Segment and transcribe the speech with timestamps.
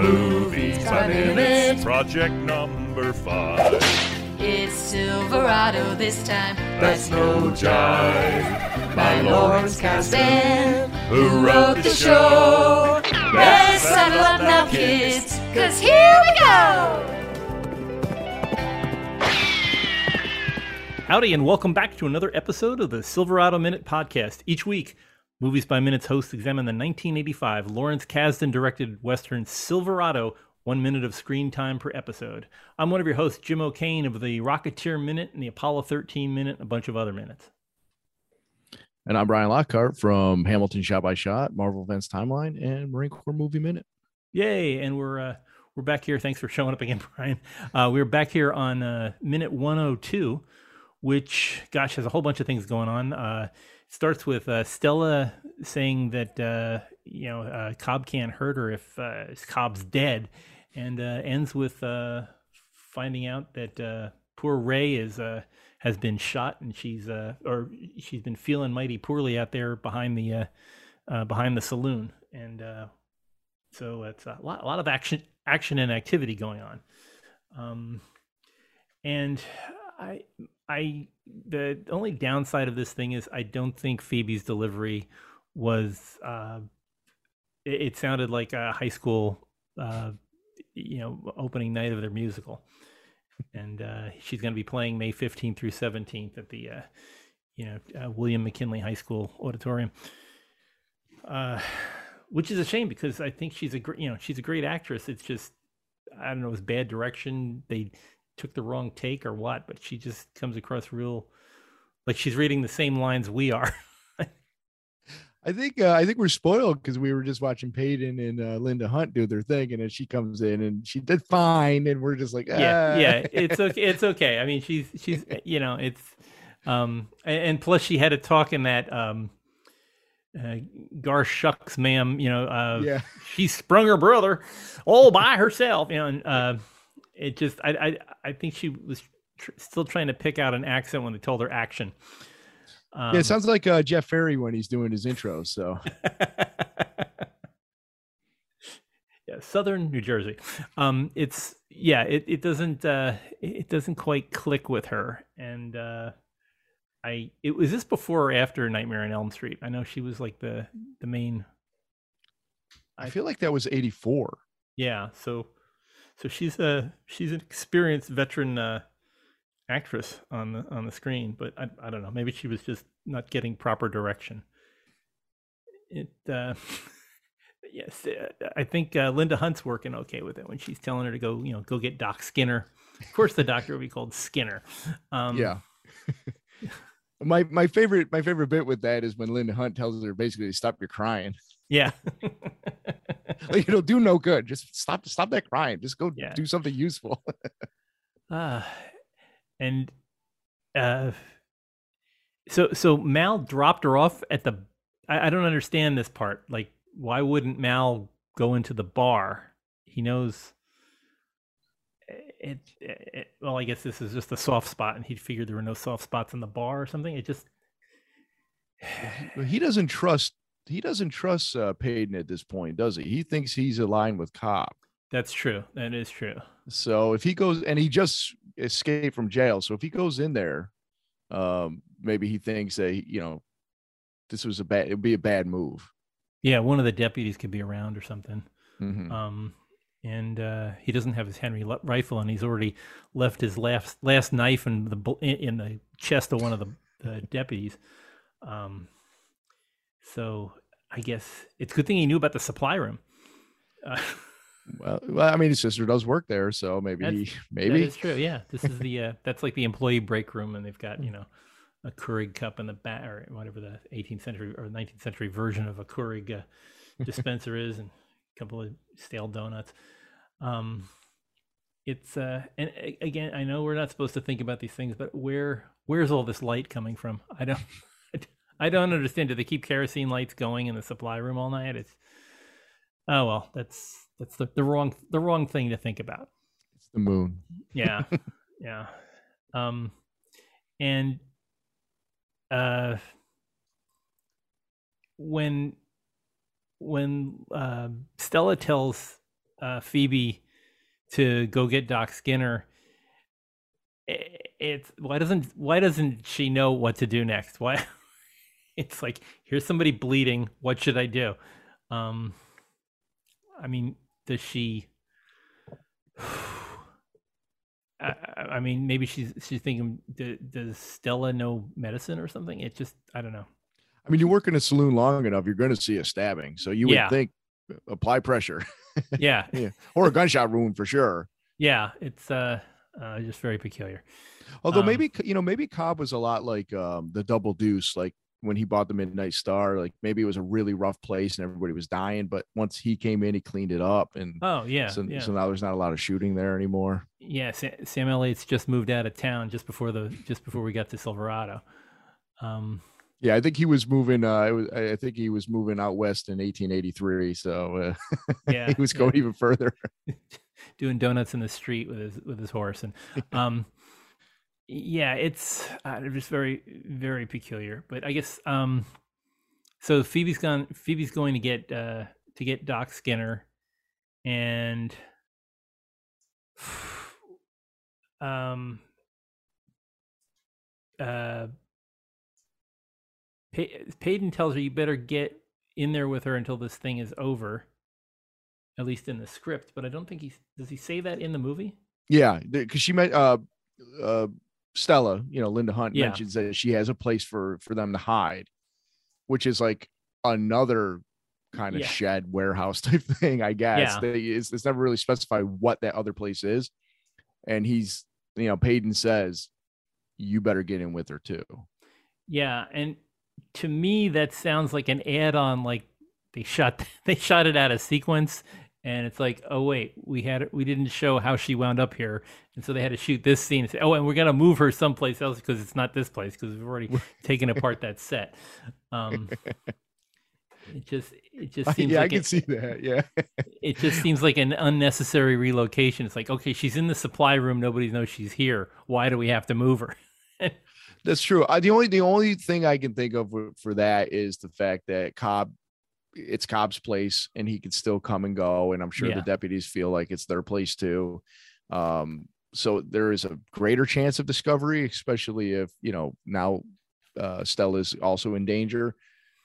[0.00, 3.74] Movies by minutes, project number five.
[4.38, 6.56] It's Silverado this time.
[6.80, 8.96] That's no jive.
[8.96, 13.02] My Lawrence Kasdan, who wrote the show.
[13.34, 17.06] Let's settle up now, kids, cause here we go!
[21.08, 24.38] Howdy, and welcome back to another episode of the Silverado Minute Podcast.
[24.46, 24.96] Each week,
[25.42, 31.14] Movies by Minutes hosts examine the 1985 Lawrence Kasdan directed Western Silverado, one minute of
[31.14, 32.46] screen time per episode.
[32.78, 36.34] I'm one of your hosts, Jim O'Kane of the Rocketeer Minute and the Apollo 13
[36.34, 37.48] Minute, and a bunch of other minutes.
[39.06, 43.32] And I'm Brian Lockhart from Hamilton Shot by Shot, Marvel Events Timeline, and Marine Corps
[43.32, 43.86] Movie Minute.
[44.34, 44.80] Yay!
[44.80, 45.36] And we're uh,
[45.74, 46.18] we're back here.
[46.18, 47.40] Thanks for showing up again, Brian.
[47.72, 50.42] Uh, we're back here on uh, minute 102,
[51.00, 53.48] which, gosh, has a whole bunch of things going on.
[53.90, 58.98] Starts with uh, Stella saying that uh, you know uh, Cobb can't hurt her if
[58.98, 60.28] uh, Cobb's dead,
[60.74, 62.22] and uh, ends with uh,
[62.72, 65.42] finding out that uh, poor Rae is uh,
[65.78, 67.68] has been shot, and she's uh, or
[67.98, 70.44] she's been feeling mighty poorly out there behind the uh,
[71.08, 72.86] uh, behind the saloon, and uh,
[73.72, 76.80] so it's a lot, a lot of action action and activity going on.
[77.58, 78.00] Um,
[79.02, 79.40] and
[80.00, 80.22] I
[80.68, 81.08] I
[81.48, 85.08] the only downside of this thing is I don't think Phoebe's delivery
[85.54, 86.60] was uh,
[87.64, 89.46] it, it sounded like a high school
[89.78, 90.12] uh,
[90.74, 92.62] you know opening night of their musical,
[93.54, 96.80] and uh, she's going to be playing May 15th through 17th at the uh,
[97.56, 99.90] you know uh, William McKinley High School auditorium.
[101.22, 101.60] Uh,
[102.30, 104.64] which is a shame because I think she's a great, you know, she's a great
[104.64, 105.08] actress.
[105.08, 105.52] It's just,
[106.18, 107.64] I don't know, it was bad direction.
[107.68, 107.90] They
[108.36, 111.26] took the wrong take or what, but she just comes across real,
[112.06, 113.74] like she's reading the same lines we are.
[115.42, 118.56] I think uh, I think we're spoiled because we were just watching Paden and uh,
[118.56, 122.02] Linda Hunt do their thing, and then she comes in and she did fine, and
[122.02, 123.80] we're just like, yeah, "Ah." yeah, it's okay.
[123.80, 124.38] It's okay.
[124.38, 126.02] I mean, she's she's you know, it's
[126.66, 129.30] um, and, and plus she had a talk in that um,
[130.38, 130.56] uh,
[131.00, 132.20] gar shucks, ma'am.
[132.20, 133.00] You know, uh, yeah.
[133.34, 134.40] she sprung her brother
[134.84, 135.90] all by herself.
[135.90, 136.54] You know, and uh,
[137.20, 139.02] it just I I I think she was
[139.38, 141.92] tr- still trying to pick out an accent when they told her action.
[142.92, 145.44] Um, yeah, it sounds like uh, Jeff Ferry when he's doing his intro.
[145.44, 145.78] So
[149.28, 150.38] yeah, Southern New Jersey.
[150.76, 156.10] Um, it's yeah, it it doesn't uh, it doesn't quite click with her, and uh,
[157.04, 159.58] I it was this before or after Nightmare on Elm Street.
[159.62, 160.66] I know she was like the
[161.00, 161.44] the main.
[162.98, 164.38] I feel like that was '84.
[164.76, 165.48] Yeah, so
[166.20, 168.80] so she's a she's an experienced veteran uh,
[169.70, 172.10] actress on the on the screen, but I I don't know.
[172.10, 174.42] Maybe she was just not getting proper direction.
[175.88, 176.54] It uh,
[177.72, 181.12] yes, uh, I think uh, Linda Hunt's working okay with it when she's telling her
[181.12, 182.66] to go you know go get Doc Skinner.
[183.00, 184.62] Of course, the doctor will be called Skinner.
[185.10, 185.60] Um, yeah.
[187.20, 190.48] my my favorite my favorite bit with that is when Linda Hunt tells her basically
[190.48, 191.34] to stop your crying.
[191.70, 191.92] Yeah.
[193.48, 194.46] Like it'll do no good.
[194.46, 195.80] Just stop stop that crime.
[195.80, 196.34] Just go Yeah.
[196.34, 197.22] do something useful.
[198.30, 198.62] Uh,
[199.60, 199.90] and
[200.76, 201.12] uh,
[202.48, 204.58] so so Mal dropped her off at the.
[205.08, 206.44] I, I don't understand this part.
[206.50, 209.52] Like, why wouldn't Mal go into the bar?
[209.84, 210.52] He knows.
[212.38, 215.56] It, it, well, I guess this is just a soft spot, and he'd figured there
[215.56, 217.16] were no soft spots in the bar or something.
[217.16, 217.46] It just
[219.46, 220.34] he doesn't trust
[220.70, 223.02] he doesn't trust uh, Paden at this point, does he?
[223.04, 224.72] He thinks he's aligned with Cobb.
[225.10, 225.64] that's true.
[225.74, 226.36] That is true.
[226.68, 230.32] So if he goes and he just escaped from jail, so if he goes in
[230.32, 230.70] there,
[231.30, 233.42] um, maybe he thinks that you know
[234.28, 235.90] this was a bad it'd be a bad move.
[236.42, 238.42] Yeah, one of the deputies could be around or something.
[238.80, 239.10] Mhm.
[239.10, 239.54] um,
[240.02, 242.74] and uh, he doesn't have his Henry rifle, and he's already
[243.12, 246.68] left his last last knife in the in the chest of one of the,
[247.00, 247.76] the deputies.
[248.40, 248.88] Um,
[250.02, 250.52] so
[250.90, 252.98] I guess it's a good thing he knew about the supply room.
[253.86, 254.00] Uh,
[254.78, 258.14] Well, well, I mean, his sister does work there, so maybe he, maybe is true.
[258.14, 261.10] Yeah, this is the uh, that's like the employee break room, and they've got you
[261.10, 261.24] know
[261.84, 265.66] a Keurig cup in the back, or whatever the 18th century or 19th century version
[265.66, 266.42] of a Keurig uh,
[267.04, 269.72] dispenser is, and a couple of stale donuts.
[270.40, 270.88] Um,
[271.86, 272.70] it's uh, and
[273.00, 276.22] again, I know we're not supposed to think about these things, but where where's all
[276.22, 277.20] this light coming from?
[277.38, 277.58] I don't,
[278.60, 279.30] I don't understand.
[279.30, 281.76] Do they keep kerosene lights going in the supply room all night?
[281.76, 281.96] It's
[283.08, 286.28] oh well, that's that's the, the wrong the wrong thing to think about
[286.76, 287.42] it's the moon.
[287.72, 288.02] yeah
[288.60, 288.86] yeah
[289.54, 289.90] um
[290.78, 291.18] and
[292.50, 292.96] uh
[295.16, 295.74] when
[296.78, 299.18] when uh, stella tells
[299.62, 300.42] uh, Phoebe
[301.12, 302.64] to go get Doc Skinner,
[304.08, 307.60] it's why doesn't why doesn't she know what to do next?
[307.60, 307.84] Why?
[308.80, 310.48] It's like here's somebody bleeding.
[310.60, 311.34] What should I do?
[311.90, 312.32] Um,
[313.62, 313.96] I mean,
[314.26, 314.86] does she?
[318.00, 322.60] I, I mean, maybe she's she's thinking, "D- does Stella know medicine or something?
[322.60, 323.44] It just, I don't know.
[324.06, 326.56] I mean, you work in a saloon long enough, you're going to see a stabbing.
[326.56, 327.08] So you would Yeah.
[327.10, 327.30] think
[327.86, 328.64] apply pressure
[329.18, 329.46] Yeah,
[329.94, 331.28] or a gunshot wound for sure.
[331.58, 332.60] yeah, it's uh,
[333.00, 334.02] uh just very peculiar.
[334.64, 337.96] Although Um, maybe you know, maybe Cobb was a lot like um, the Double Deuce,
[337.96, 339.78] like when he bought the Midnight Star.
[339.78, 342.96] Like maybe it was a really rough place and everybody was dying, but once he
[342.96, 345.74] came in, he cleaned it up, and Oh yeah, so, yeah, so now there's not
[345.74, 347.06] a lot of shooting there anymore.
[347.18, 347.50] yeah.
[347.52, 350.88] Sa- Sam Elliott's just moved out of town just before the just before we got
[350.90, 351.62] to Silverado.
[352.40, 352.80] Um,
[353.20, 354.24] Yeah, I think he was moving.
[354.24, 357.34] Uh, it was, I think he was moving out west in 1883.
[357.34, 357.94] So uh,
[358.50, 358.98] yeah, he was yeah.
[358.98, 359.72] going even further.
[360.78, 362.92] doing donuts in the street with his with his horse and
[363.32, 363.64] um
[364.70, 368.84] yeah it's uh, just very very peculiar but i guess um
[369.80, 372.04] so phoebe's gone phoebe's going to get uh
[372.36, 373.44] to get doc skinner
[374.24, 374.94] and
[378.20, 378.78] um
[381.00, 381.48] uh
[383.52, 385.36] Pay- Paden tells her you better get
[385.76, 387.66] in there with her until this thing is over
[388.78, 391.32] at least in the script but i don't think he does he say that in
[391.32, 391.74] the movie?
[392.10, 393.38] Yeah, because she met uh,
[394.02, 394.26] uh,
[394.74, 395.22] Stella.
[395.28, 396.06] You know, Linda Hunt Yeah.
[396.06, 398.48] mentions that she has a place for for them to hide,
[399.26, 399.88] which is like
[400.24, 401.00] another
[401.52, 401.86] kind of Yeah.
[401.88, 403.42] shed warehouse type thing.
[403.42, 404.00] I guess Yeah.
[404.12, 406.70] they, it's, it's never really specified what that other place is,
[407.46, 408.04] and he's
[408.36, 409.48] you know Paden says
[410.18, 411.42] you better get in with her too.
[412.28, 412.94] yeah and
[413.54, 415.82] to me that sounds like an add-on like
[416.34, 418.44] they shot they shot it out of sequence
[418.84, 422.22] and it's like oh wait we had we didn't show how she wound up here
[422.56, 424.58] and so they had to shoot this scene and say oh and we're gonna move
[424.58, 426.88] her someplace else because it's not this place because we've already
[427.22, 428.34] taken apart that set
[428.92, 429.28] um
[430.74, 432.82] it just it just seems yeah, like I can it- see that.
[432.82, 433.02] Yeah.
[433.62, 436.06] it just seems like an unnecessary relocation.
[436.06, 437.60] It's like, okay, she's in the supply room.
[437.60, 438.70] Nobody knows she's here.
[438.86, 439.96] Why do we have to move her?
[441.04, 441.46] That's true.
[441.48, 444.50] I, the only the only thing I can think of for, for that is the
[444.50, 445.52] fact that Cobb,
[446.14, 449.16] it's Cobb's place, and he could still come and go, and I'm sure Yeah.
[449.16, 451.22] the deputies feel like it's their place too.
[451.70, 456.62] Um, so there is a greater chance of discovery, especially if you know now
[457.18, 458.94] uh, Stella's also in danger.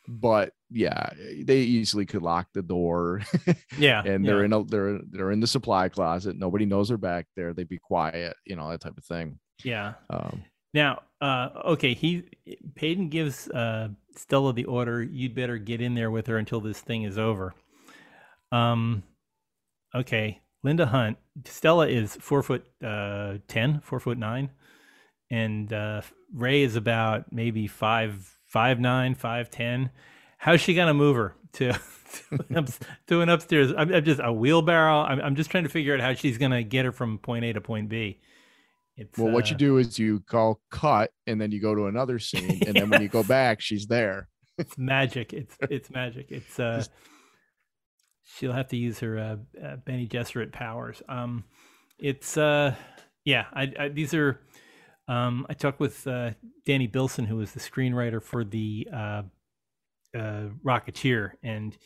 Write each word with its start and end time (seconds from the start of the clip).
But 0.07 0.53
yeah, 0.69 1.09
they 1.43 1.61
easily 1.61 2.05
could 2.05 2.21
lock 2.21 2.47
the 2.53 2.61
door, 2.61 3.21
Yeah, 3.79 4.03
and 4.03 4.23
they're 4.25 4.39
yeah. 4.39 4.45
in 4.45 4.53
a 4.53 4.63
they're 4.63 4.99
they're 5.09 5.31
in 5.31 5.39
the 5.39 5.47
supply 5.47 5.89
closet. 5.89 6.35
Nobody 6.37 6.65
knows 6.65 6.89
they're 6.89 6.97
back 6.97 7.25
there. 7.35 7.53
They'd 7.53 7.67
be 7.67 7.79
quiet, 7.79 8.35
you 8.45 8.55
know 8.55 8.69
that 8.69 8.81
type 8.81 8.97
of 8.97 9.03
thing. 9.05 9.39
yeah. 9.63 9.93
Um, 10.09 10.43
Now, 10.75 11.01
uh, 11.21 11.49
okay, 11.65 11.93
he 11.95 12.23
Paden 12.75 13.09
gives 13.09 13.49
uh, 13.49 13.89
Stella 14.17 14.53
the 14.53 14.65
order. 14.65 15.01
You'd 15.01 15.35
better 15.35 15.57
get 15.57 15.81
in 15.81 15.95
there 15.95 16.11
with 16.11 16.27
her 16.27 16.37
until 16.37 16.61
this 16.61 16.79
thing 16.79 17.03
is 17.03 17.17
over. 17.17 17.53
Um, 18.51 19.03
okay, 19.93 20.41
Linda 20.63 20.85
Hunt. 20.85 21.17
Stella 21.45 21.87
is 21.87 22.15
four 22.15 22.41
foot 22.43 22.65
uh, 22.83 23.35
ten, 23.47 23.81
four 23.81 23.99
foot 23.99 24.17
nine, 24.17 24.49
and 25.29 25.71
uh, 25.71 26.01
Rae 26.33 26.63
is 26.63 26.75
about 26.75 27.31
maybe 27.31 27.67
five 27.67 28.37
five 28.47 28.79
nine, 28.79 29.15
five 29.15 29.49
ten. 29.49 29.91
How's 30.37 30.61
she 30.61 30.73
gonna 30.73 30.93
move 30.93 31.15
her 31.15 31.35
to 31.53 31.73
to 33.07 33.21
an, 33.21 33.29
upstairs? 33.29 33.73
I'm, 33.77 33.93
I'm 33.93 34.03
just 34.05 34.21
a 34.23 34.31
wheelbarrow. 34.31 35.01
I'm, 35.01 35.19
I'm 35.19 35.35
just 35.35 35.49
trying 35.49 35.63
to 35.63 35.69
figure 35.69 35.93
out 35.93 36.01
how 36.01 36.13
she's 36.13 36.37
gonna 36.37 36.63
get 36.63 36.85
her 36.85 36.91
from 36.91 37.17
point 37.17 37.45
A 37.45 37.53
to 37.53 37.61
point 37.61 37.89
B. 37.89 38.19
It's, 38.97 39.17
Well, 39.17 39.31
what 39.31 39.49
you 39.49 39.55
uh, 39.55 39.59
do 39.59 39.77
is 39.77 39.99
you 39.99 40.21
call 40.21 40.61
cut 40.71 41.11
and 41.27 41.39
then 41.39 41.51
you 41.51 41.61
go 41.61 41.75
to 41.75 41.87
another 41.87 42.19
scene. 42.19 42.61
And 42.65 42.75
then 42.75 42.89
when 42.89 43.01
you 43.01 43.09
go 43.09 43.23
back, 43.37 43.61
she's 43.61 43.87
there. 43.87 44.29
it's 44.57 44.77
magic. 44.77 45.33
It's 45.33 45.57
it's 45.61 45.89
magic. 45.89 46.27
It's 46.31 46.59
uh, 46.59 46.83
she'll 48.23 48.53
have 48.53 48.69
to 48.69 48.77
use 48.77 48.99
her 48.99 49.17
uh, 49.17 49.63
uh, 49.63 49.75
Bene 49.77 50.07
Gesserit 50.07 50.51
powers. 50.51 51.01
Um, 51.09 51.43
it's 51.99 52.37
uh, 52.37 52.75
yeah. 53.23 53.45
I, 53.53 53.73
I 53.79 53.87
these 53.89 54.13
are. 54.13 54.39
Um, 55.07 55.45
I 55.47 55.53
talked 55.53 55.79
with 55.79 56.07
uh, 56.07 56.31
Danny 56.65 56.87
Bilson, 56.87 57.25
who 57.25 57.35
was 57.35 57.51
the 57.51 57.59
screenwriter 57.59 58.23
for 58.23 58.43
the 58.43 58.87
uh, 58.91 59.21
uh, 60.17 60.45
Rocketeer, 60.65 61.33
and 61.43 61.77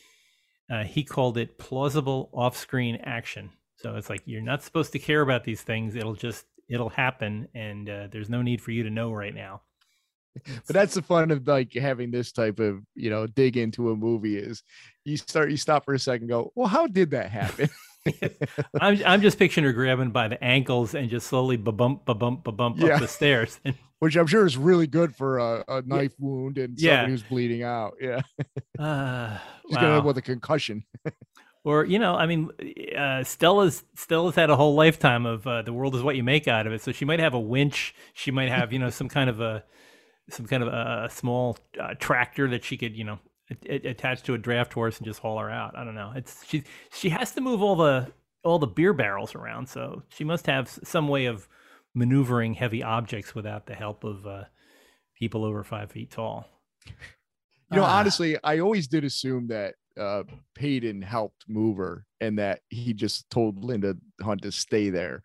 uh, 0.70 0.84
he 0.84 1.04
called 1.04 1.36
it 1.36 1.58
plausible 1.58 2.30
off-screen 2.32 2.96
action. 3.04 3.50
So 3.76 3.96
it's 3.96 4.08
like 4.08 4.22
you're 4.24 4.40
not 4.40 4.62
supposed 4.62 4.92
to 4.92 4.98
care 4.98 5.20
about 5.20 5.44
these 5.44 5.60
things. 5.60 5.96
It'll 5.96 6.14
just 6.14 6.46
it'll 6.70 6.88
happen, 6.88 7.48
and 7.54 7.88
uh, 7.90 8.08
there's 8.10 8.28
no 8.30 8.42
need 8.42 8.60
for 8.62 8.70
you 8.70 8.84
to 8.84 8.90
know 8.90 9.12
right 9.12 9.34
now. 9.34 9.62
But 10.66 10.74
that's 10.74 10.94
the 10.94 11.02
fun 11.02 11.32
of 11.32 11.46
like 11.48 11.72
having 11.74 12.12
this 12.12 12.30
type 12.30 12.60
of, 12.60 12.80
you 12.94 13.10
know, 13.10 13.26
dig 13.26 13.56
into 13.56 13.90
a 13.90 13.96
movie 13.96 14.36
is 14.36 14.62
you 15.04 15.16
start, 15.16 15.50
you 15.50 15.56
stop 15.56 15.84
for 15.84 15.92
a 15.92 15.98
second, 15.98 16.28
go, 16.28 16.52
well, 16.54 16.68
how 16.68 16.86
did 16.86 17.10
that 17.10 17.30
happen? 17.32 17.68
I'm 18.80 19.02
I'm 19.04 19.20
just 19.22 19.38
picturing 19.40 19.64
her 19.66 19.72
grabbing 19.72 20.10
by 20.12 20.28
the 20.28 20.42
ankles 20.42 20.94
and 20.94 21.10
just 21.10 21.26
slowly 21.26 21.56
ba 21.56 21.72
bump 21.72 22.06
ba 22.06 22.14
bump 22.14 22.44
ba 22.44 22.52
bump 22.52 22.78
Yeah. 22.78 22.94
up 22.94 23.00
the 23.00 23.08
stairs. 23.08 23.60
Which 23.98 24.16
I'm 24.16 24.26
sure 24.28 24.46
is 24.46 24.56
really 24.56 24.86
good 24.86 25.14
for 25.14 25.38
a, 25.38 25.64
a 25.68 25.82
knife 25.82 26.14
wound 26.18 26.56
and 26.58 26.78
Yeah. 26.80 26.90
somebody 27.00 27.10
who's 27.12 27.22
bleeding 27.24 27.62
out. 27.64 27.94
Yeah. 28.00 28.20
uh, 28.78 29.36
She's 29.66 29.76
gonna 29.76 29.88
end 29.88 29.96
wow. 29.98 30.06
with 30.06 30.16
a 30.18 30.22
concussion. 30.22 30.84
Or 31.64 31.84
you 31.84 31.98
know, 31.98 32.14
I 32.14 32.26
mean, 32.26 32.50
uh, 32.96 33.22
Stella's 33.24 33.84
Stella's 33.94 34.34
had 34.34 34.50
a 34.50 34.56
whole 34.56 34.74
lifetime 34.74 35.26
of 35.26 35.46
uh, 35.46 35.62
the 35.62 35.72
world 35.72 35.94
is 35.94 36.02
what 36.02 36.16
you 36.16 36.22
make 36.22 36.48
out 36.48 36.66
of 36.66 36.72
it. 36.72 36.82
So 36.82 36.92
she 36.92 37.04
might 37.04 37.20
have 37.20 37.34
a 37.34 37.40
winch. 37.40 37.94
She 38.14 38.30
might 38.30 38.48
have 38.50 38.72
you 38.72 38.78
know 38.78 38.90
some 38.90 39.08
kind 39.08 39.28
of 39.30 39.40
a 39.40 39.64
some 40.30 40.46
kind 40.46 40.62
of 40.62 40.68
a, 40.68 41.04
a 41.06 41.10
small 41.10 41.58
uh, 41.78 41.94
tractor 41.98 42.48
that 42.50 42.64
she 42.64 42.76
could 42.76 42.96
you 42.96 43.04
know 43.04 43.18
a- 43.50 43.74
a- 43.86 43.90
attach 43.90 44.22
to 44.24 44.34
a 44.34 44.38
draft 44.38 44.72
horse 44.72 44.98
and 44.98 45.06
just 45.06 45.20
haul 45.20 45.38
her 45.38 45.50
out. 45.50 45.76
I 45.76 45.84
don't 45.84 45.94
know. 45.94 46.12
It's 46.16 46.44
she 46.46 46.62
she 46.92 47.08
has 47.10 47.32
to 47.32 47.40
move 47.40 47.62
all 47.62 47.76
the 47.76 48.10
all 48.42 48.58
the 48.58 48.66
beer 48.66 48.92
barrels 48.94 49.34
around, 49.34 49.68
so 49.68 50.02
she 50.08 50.24
must 50.24 50.46
have 50.46 50.68
some 50.68 51.08
way 51.08 51.26
of 51.26 51.46
maneuvering 51.94 52.54
heavy 52.54 52.82
objects 52.82 53.34
without 53.34 53.66
the 53.66 53.74
help 53.74 54.04
of 54.04 54.26
uh, 54.26 54.44
people 55.18 55.44
over 55.44 55.62
five 55.62 55.90
feet 55.90 56.10
tall. 56.10 56.46
You 57.72 57.76
know, 57.76 57.82
Ah. 57.84 57.98
honestly, 57.98 58.36
I 58.42 58.60
always 58.60 58.88
did 58.88 59.04
assume 59.04 59.48
that 59.48 59.74
uh, 59.98 60.22
Paden 60.54 61.02
helped 61.02 61.44
move 61.48 61.76
her 61.78 62.04
and 62.20 62.38
that 62.38 62.60
he 62.68 62.92
just 62.92 63.28
told 63.30 63.64
Linda 63.64 63.96
Hunt 64.22 64.42
to 64.42 64.52
stay 64.52 64.90
there. 64.90 65.22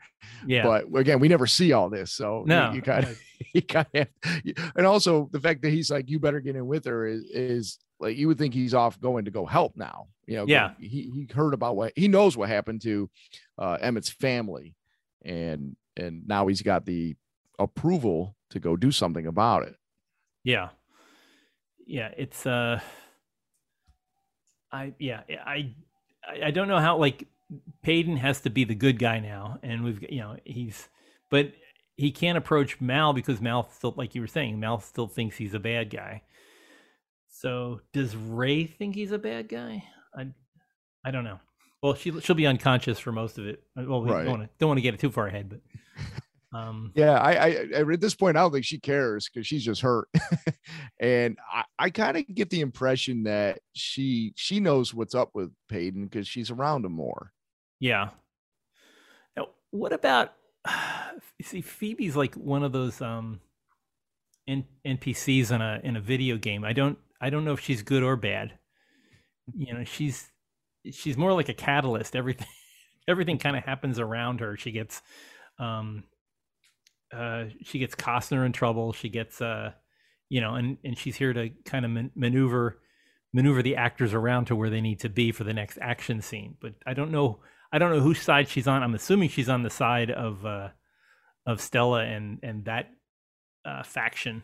Yeah. 0.48 0.63
But 0.63 1.00
again, 1.00 1.19
we 1.19 1.27
never 1.27 1.45
see 1.48 1.72
all 1.74 1.89
this. 1.89 2.12
So 2.12 2.41
you- 2.41 2.45
No, 2.48 2.72
you, 2.74 2.81
kind 2.81 3.05
of, 3.05 3.19
you 3.53 3.62
kind 3.62 3.86
of, 3.93 4.07
and 4.75 4.86
also 4.86 5.29
the 5.31 5.39
fact 5.39 5.62
that 5.63 5.69
he's 5.72 5.91
like, 5.91 6.10
you 6.10 6.19
better 6.19 6.39
get 6.39 6.55
in 6.55 6.65
with 6.67 6.86
her 6.86 7.05
is, 7.05 7.24
is 7.25 7.79
like, 8.00 8.17
you 8.17 8.27
would 8.27 8.38
think 8.38 8.53
he's 8.53 8.74
off 8.74 9.00
going 9.00 9.25
to 9.25 9.31
go 9.31 9.45
help 9.45 9.74
now. 9.75 10.07
You 10.25 10.38
know, 10.38 10.45
Yeah. 10.48 10.72
He, 10.79 11.12
he 11.13 11.27
heard 11.34 11.53
about 11.53 11.75
what 11.75 11.93
he 11.95 12.07
knows 12.07 12.36
what 12.38 12.50
happened 12.50 12.81
to 12.81 13.10
uh, 13.57 13.77
Emmett's 13.81 14.10
family 14.10 14.75
and, 15.24 15.75
and 15.98 16.27
now 16.27 16.48
he's 16.48 16.62
got 16.62 16.86
the 16.86 17.15
approval 17.60 18.36
to 18.50 18.60
go 18.60 18.75
do 18.75 18.91
something 18.91 19.27
about 19.27 19.63
it. 19.63 19.75
Yeah. 20.43 20.69
Yeah, 21.88 22.10
it's 22.17 22.45
uh 22.45 22.79
I 24.75 24.94
yeah, 25.00 25.22
I 25.46 25.74
I 26.44 26.51
don't 26.51 26.67
know 26.67 26.79
how 26.79 26.98
like 26.98 27.27
Paden 27.86 28.17
has 28.17 28.41
to 28.41 28.50
be 28.50 28.63
the 28.63 28.75
good 28.75 29.00
guy 29.00 29.20
now 29.20 29.60
and 29.63 29.84
we've 29.84 30.01
you 30.10 30.20
know, 30.20 30.38
he's 30.46 30.89
but 31.29 31.51
he 31.98 32.12
can't 32.12 32.38
approach 32.38 32.82
Mal 32.82 33.13
because 33.13 33.39
Mal 33.39 33.70
still 33.72 33.94
like 33.96 34.15
you 34.15 34.22
were 34.22 34.27
saying, 34.27 34.60
Mal 34.60 34.79
still 34.79 35.08
thinks 35.08 35.38
he's 35.38 35.53
a 35.53 35.60
bad 35.60 35.89
guy. 35.89 36.24
So, 37.29 37.82
does 37.94 38.15
Rae 38.15 38.65
think 38.65 38.96
he's 38.96 39.12
a 39.12 39.17
bad 39.20 39.50
guy? 39.50 39.84
I 40.17 40.27
I 41.03 41.12
don't 41.12 41.24
know. 41.24 41.39
Well, 41.84 41.94
she 41.94 42.20
she'll 42.22 42.36
be 42.36 42.48
unconscious 42.48 42.98
for 43.00 43.12
most 43.12 43.38
of 43.38 43.46
it. 43.48 43.63
Well, 43.75 44.01
we 44.01 44.10
Right. 44.12 44.24
don't 44.24 44.32
want 44.39 44.44
to 44.44 44.50
don't 44.60 44.70
want 44.70 44.77
to 44.77 44.82
get 44.82 44.94
it 44.94 45.00
too 45.00 45.12
far 45.12 45.27
ahead, 45.27 45.50
but 45.50 45.60
um 46.54 46.92
Yeah, 46.96 47.14
I, 47.14 47.32
I, 47.32 47.48
I 47.75 47.94
at 47.94 48.02
this 48.02 48.16
point 48.16 48.38
I 48.38 48.42
don't 48.42 48.52
think 48.52 48.66
she 48.66 48.80
cares 48.80 49.30
because 49.30 49.48
she's 49.48 49.64
just 49.64 49.82
hurt, 49.82 50.08
and 51.00 51.38
I, 51.52 51.64
I 51.78 51.90
kind 51.90 52.18
of 52.18 52.25
get 52.34 52.50
the 52.50 52.62
impression 52.62 53.24
that 53.24 53.60
she 53.74 54.34
she 54.36 54.60
knows 54.60 54.94
what's 54.94 55.16
up 55.16 55.32
with 55.34 55.52
Paden 55.70 56.06
because 56.06 56.28
she's 56.28 56.52
around 56.52 56.86
him 56.86 56.94
more. 56.94 57.32
Yeah. 57.80 58.10
Now, 59.36 59.50
what 59.72 59.94
about 59.94 60.34
see 61.42 61.62
Phoebe's 61.62 62.16
like 62.16 62.36
one 62.36 62.64
of 62.64 62.72
those 62.72 63.02
um 63.02 63.40
N- 64.48 64.68
NPCs 64.86 65.52
in 65.52 65.62
a 65.62 65.82
in 65.84 65.96
a 65.96 66.02
video 66.02 66.38
game. 66.38 66.64
I 66.64 66.74
don't 66.74 66.98
I 67.20 67.30
don't 67.30 67.46
know 67.46 67.54
if 67.54 67.60
she's 67.60 67.82
good 67.82 68.04
or 68.04 68.16
bad. 68.16 68.54
You 69.56 69.74
know, 69.74 69.84
she's 69.84 70.32
she's 70.92 71.18
more 71.18 71.34
like 71.34 71.50
a 71.50 71.54
catalyst. 71.54 72.16
Everything 72.16 72.48
everything 73.08 73.40
kind 73.40 73.56
of 73.58 73.64
happens 73.64 74.00
around 74.00 74.40
her. 74.42 74.56
She 74.56 74.72
gets 74.72 75.02
um 75.58 76.04
uh 77.14 77.46
she 77.64 77.80
gets 77.80 77.96
Costner 77.96 78.46
in 78.46 78.52
trouble. 78.52 78.94
She 78.94 79.10
gets 79.10 79.42
uh 79.42 79.72
you 80.30 80.42
know, 80.42 80.56
and 80.56 80.78
and 80.84 80.98
she's 80.98 81.16
here 81.16 81.34
to 81.34 81.50
kind 81.66 81.86
of 81.86 81.92
man- 81.92 82.12
maneuver 82.16 82.80
maneuver 83.34 83.62
the 83.62 83.76
actors 83.76 84.14
around 84.14 84.46
to 84.46 84.56
where 84.56 84.70
they 84.70 84.82
need 84.82 85.00
to 85.02 85.10
be 85.10 85.32
for 85.32 85.44
the 85.44 85.54
next 85.54 85.78
action 85.82 86.22
scene. 86.22 86.56
But 86.60 86.74
I 86.86 86.94
don't 86.94 87.12
know 87.12 87.40
I 87.72 87.78
don't 87.78 87.92
know 87.92 88.00
whose 88.00 88.22
side 88.22 88.48
she's 88.48 88.68
on. 88.68 88.84
I'm 88.84 88.96
assuming 88.96 89.30
she's 89.30 89.50
on 89.50 89.64
the 89.64 89.70
side 89.70 90.12
of 90.12 90.46
uh 90.46 90.70
of 91.46 91.62
Stella 91.62 92.04
and 92.04 92.40
and 92.44 92.66
that 92.66 92.90
uh 93.66 93.84
faction. 93.84 94.44